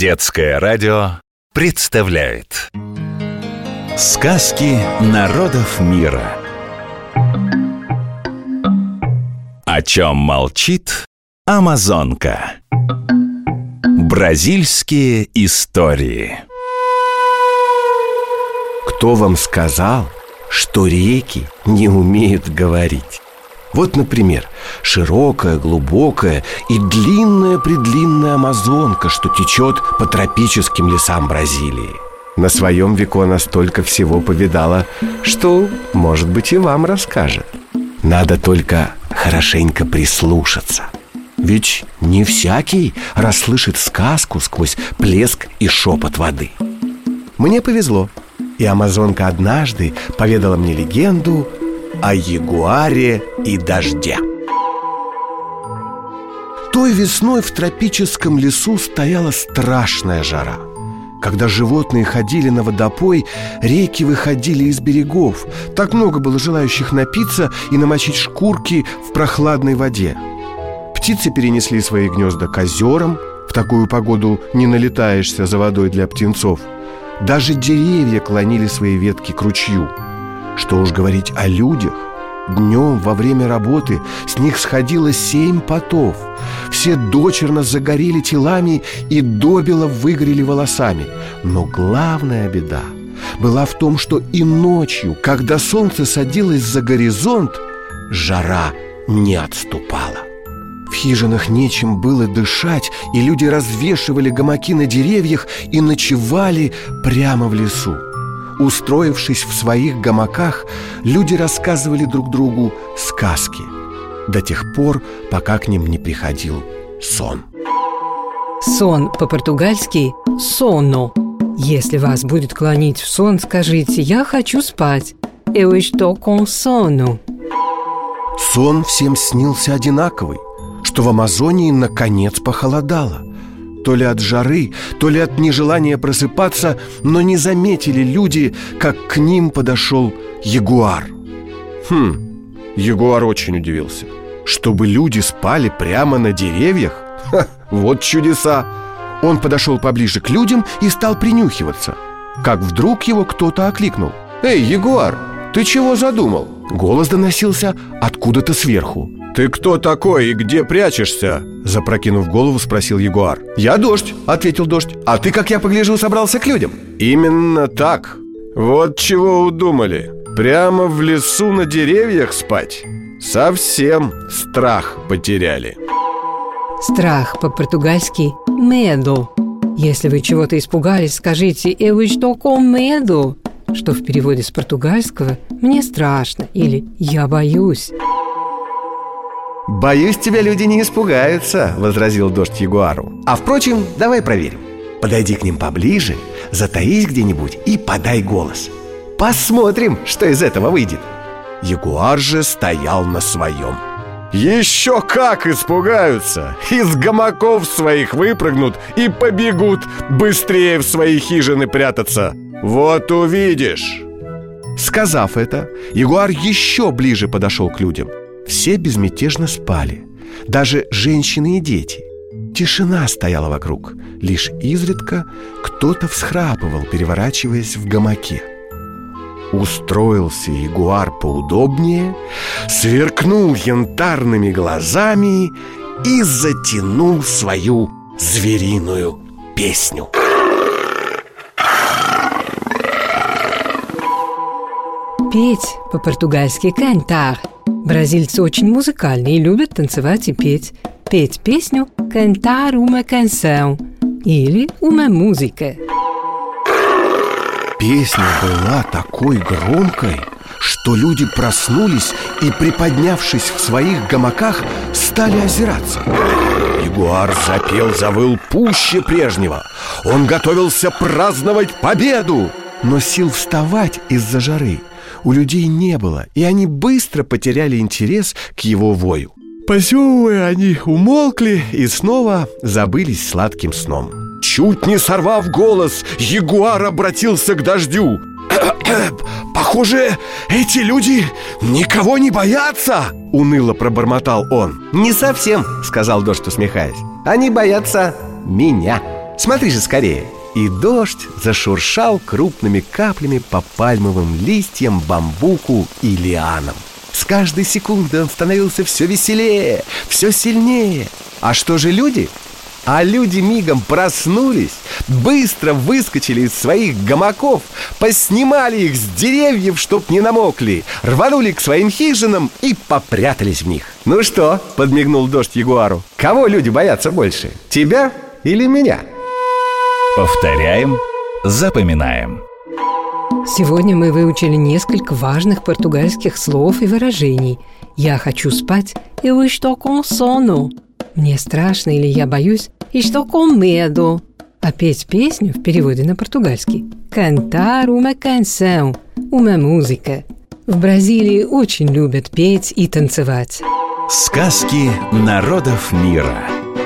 [0.00, 1.20] Детское радио
[1.52, 2.70] представляет.
[3.98, 6.38] Сказки народов мира.
[9.66, 11.04] О чем молчит
[11.44, 12.62] Амазонка?
[13.84, 16.44] Бразильские истории.
[18.86, 20.08] Кто вам сказал,
[20.48, 23.20] что реки не умеют говорить?
[23.72, 24.48] Вот, например,
[24.82, 31.90] широкая, глубокая и длинная-предлинная Амазонка, что течет по тропическим лесам Бразилии.
[32.36, 34.86] На своем веку она столько всего повидала,
[35.22, 37.46] что, может быть, и вам расскажет.
[38.02, 40.84] Надо только хорошенько прислушаться.
[41.36, 46.50] Ведь не всякий расслышит сказку сквозь плеск и шепот воды.
[47.38, 48.08] Мне повезло,
[48.58, 51.48] и Амазонка однажды поведала мне легенду
[52.02, 54.16] о ягуаре и дожде.
[56.72, 60.58] Той весной в тропическом лесу стояла страшная жара.
[61.20, 63.26] Когда животные ходили на водопой,
[63.60, 65.44] реки выходили из берегов.
[65.76, 70.16] Так много было желающих напиться и намочить шкурки в прохладной воде.
[70.94, 73.18] Птицы перенесли свои гнезда к озерам.
[73.48, 76.60] В такую погоду не налетаешься за водой для птенцов.
[77.20, 79.90] Даже деревья клонили свои ветки к ручью–
[80.56, 81.94] что уж говорить о людях.
[82.56, 86.16] Днем во время работы с них сходило семь потов.
[86.70, 91.06] Все дочерно загорели телами и добело выгорели волосами.
[91.44, 92.82] Но главная беда
[93.38, 97.52] была в том, что и ночью, когда солнце садилось за горизонт
[98.10, 98.72] Жара
[99.06, 100.26] не отступала.
[100.90, 106.72] В хижинах нечем было дышать, и люди развешивали гамаки на деревьях и ночевали
[107.04, 108.09] прямо в лесу.
[108.60, 110.66] Устроившись в своих гамаках,
[111.02, 113.62] люди рассказывали друг другу сказки
[114.28, 116.62] до тех пор, пока к ним не приходил
[117.00, 117.44] сон.
[118.60, 121.12] Сон по-португальски «соно».
[121.56, 125.14] Если вас будет клонить в сон, скажите «я хочу спать».
[125.46, 127.18] «Eu estou com sono».
[128.52, 130.38] Сон всем снился одинаковый,
[130.82, 133.22] что в Амазонии наконец похолодало–
[133.84, 139.16] то ли от жары, то ли от нежелания просыпаться, но не заметили люди, как к
[139.16, 140.12] ним подошел
[140.44, 141.04] ягуар.
[141.88, 144.06] Хм, ягуар очень удивился.
[144.44, 146.92] Чтобы люди спали прямо на деревьях?
[147.30, 148.66] Ха, вот чудеса!
[149.22, 151.94] Он подошел поближе к людям и стал принюхиваться.
[152.44, 154.12] Как вдруг его кто-то окликнул.
[154.42, 155.18] «Эй, ягуар,
[155.52, 159.10] ты чего задумал?» Голос доносился откуда-то сверху.
[159.34, 163.38] «Ты кто такой и где прячешься?» Запрокинув голову, спросил Ягуар.
[163.56, 164.96] «Я дождь»,— ответил дождь.
[165.06, 168.16] «А ты, как я погляжу, собрался к людям?» «Именно так.
[168.54, 170.10] Вот чего удумали.
[170.36, 172.84] Прямо в лесу на деревьях спать.
[173.20, 175.76] Совсем страх потеряли
[176.80, 179.28] Страх по-португальски «медо»
[179.76, 183.36] Если вы чего-то испугались, скажите «eu estou com medo»
[183.74, 187.92] что в переводе с португальского «мне страшно» или «я боюсь».
[189.70, 193.12] «Боюсь, тебя люди не испугаются»,— возразил дождь Ягуару.
[193.24, 194.58] «А впрочем, давай проверим.
[195.00, 196.16] Подойди к ним поближе,
[196.50, 198.68] затаись где-нибудь и подай голос.
[199.16, 200.98] Посмотрим, что из этого выйдет
[201.62, 203.76] Ягуар же стоял на своем.
[204.32, 206.56] Еще как испугаются!
[206.72, 212.34] Из гамаков своих выпрыгнут и побегут быстрее в свои хижины прятаться.
[212.64, 214.02] Вот увидишь!
[214.76, 218.08] Сказав это, Ягуар еще ближе подошел к людям
[218.46, 220.06] все безмятежно спали,
[220.46, 222.04] даже женщины и дети.
[222.54, 225.24] Тишина стояла вокруг, лишь изредка
[225.62, 228.42] кто-то всхрапывал, переворачиваясь в гамаке.
[229.52, 232.14] Устроился ягуар поудобнее,
[232.68, 235.50] сверкнул янтарными глазами
[236.04, 239.18] и затянул свою звериную
[239.56, 240.08] песню.
[245.32, 250.72] Петь по-португальски «кантар» Бразильцы очень музыкальные и любят танцевать и петь.
[251.08, 253.78] Петь песню «Cantar uma canção»
[254.24, 255.76] или «Uma música».
[257.78, 260.20] Песня была такой громкой,
[260.58, 262.12] что люди проснулись
[262.42, 266.00] и, приподнявшись в своих гамаках, стали озираться.
[266.84, 269.62] Ягуар запел, завыл пуще прежнего.
[270.04, 272.50] Он готовился праздновать победу,
[272.82, 274.80] но сил вставать из-за жары
[275.24, 279.32] у людей не было, и они быстро потеряли интерес к его вою.
[279.66, 284.10] Позевывая, они умолкли и снова забылись сладким сном.
[284.42, 288.18] Чуть не сорвав голос, ягуар обратился к дождю.
[289.54, 290.16] «Похоже,
[290.48, 291.24] эти люди
[291.62, 299.00] никого не боятся!» Уныло пробормотал он «Не совсем»,— сказал дождь, усмехаясь «Они боятся меня»
[299.40, 300.24] Смотри же скорее
[300.54, 306.74] И дождь зашуршал крупными каплями по пальмовым листьям, бамбуку и лианам
[307.12, 311.08] С каждой секундой он становился все веселее, все сильнее
[311.40, 312.28] А что же люди?
[312.86, 314.72] А люди мигом проснулись,
[315.06, 317.62] быстро выскочили из своих гамаков,
[317.98, 323.84] поснимали их с деревьев, чтоб не намокли, рванули к своим хижинам и попрятались в них.
[324.06, 326.02] «Ну что?»— подмигнул дождь Ягуару.
[326.16, 327.52] «Кого люди боятся больше?
[327.68, 328.12] Тебя
[328.44, 329.00] или меня?»
[330.16, 330.96] Повторяем,
[331.44, 332.42] запоминаем.
[333.46, 337.60] Сегодня мы выучили несколько важных португальских слов и выражений.
[337.96, 340.68] «Я хочу спать» и «Eu estou com sono».
[341.14, 344.20] Мне страшно или я боюсь, estou com medo.
[344.60, 348.92] А петь песню в переводе на португальский cantar uma canção,
[349.30, 350.24] uma música.
[350.66, 353.62] В Бразилии очень любят петь и танцевать.
[354.08, 356.36] Сказки народов мира.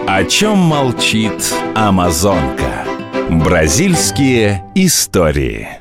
[0.07, 2.84] О чем молчит Амазонка?
[3.31, 5.81] Бразильские истории.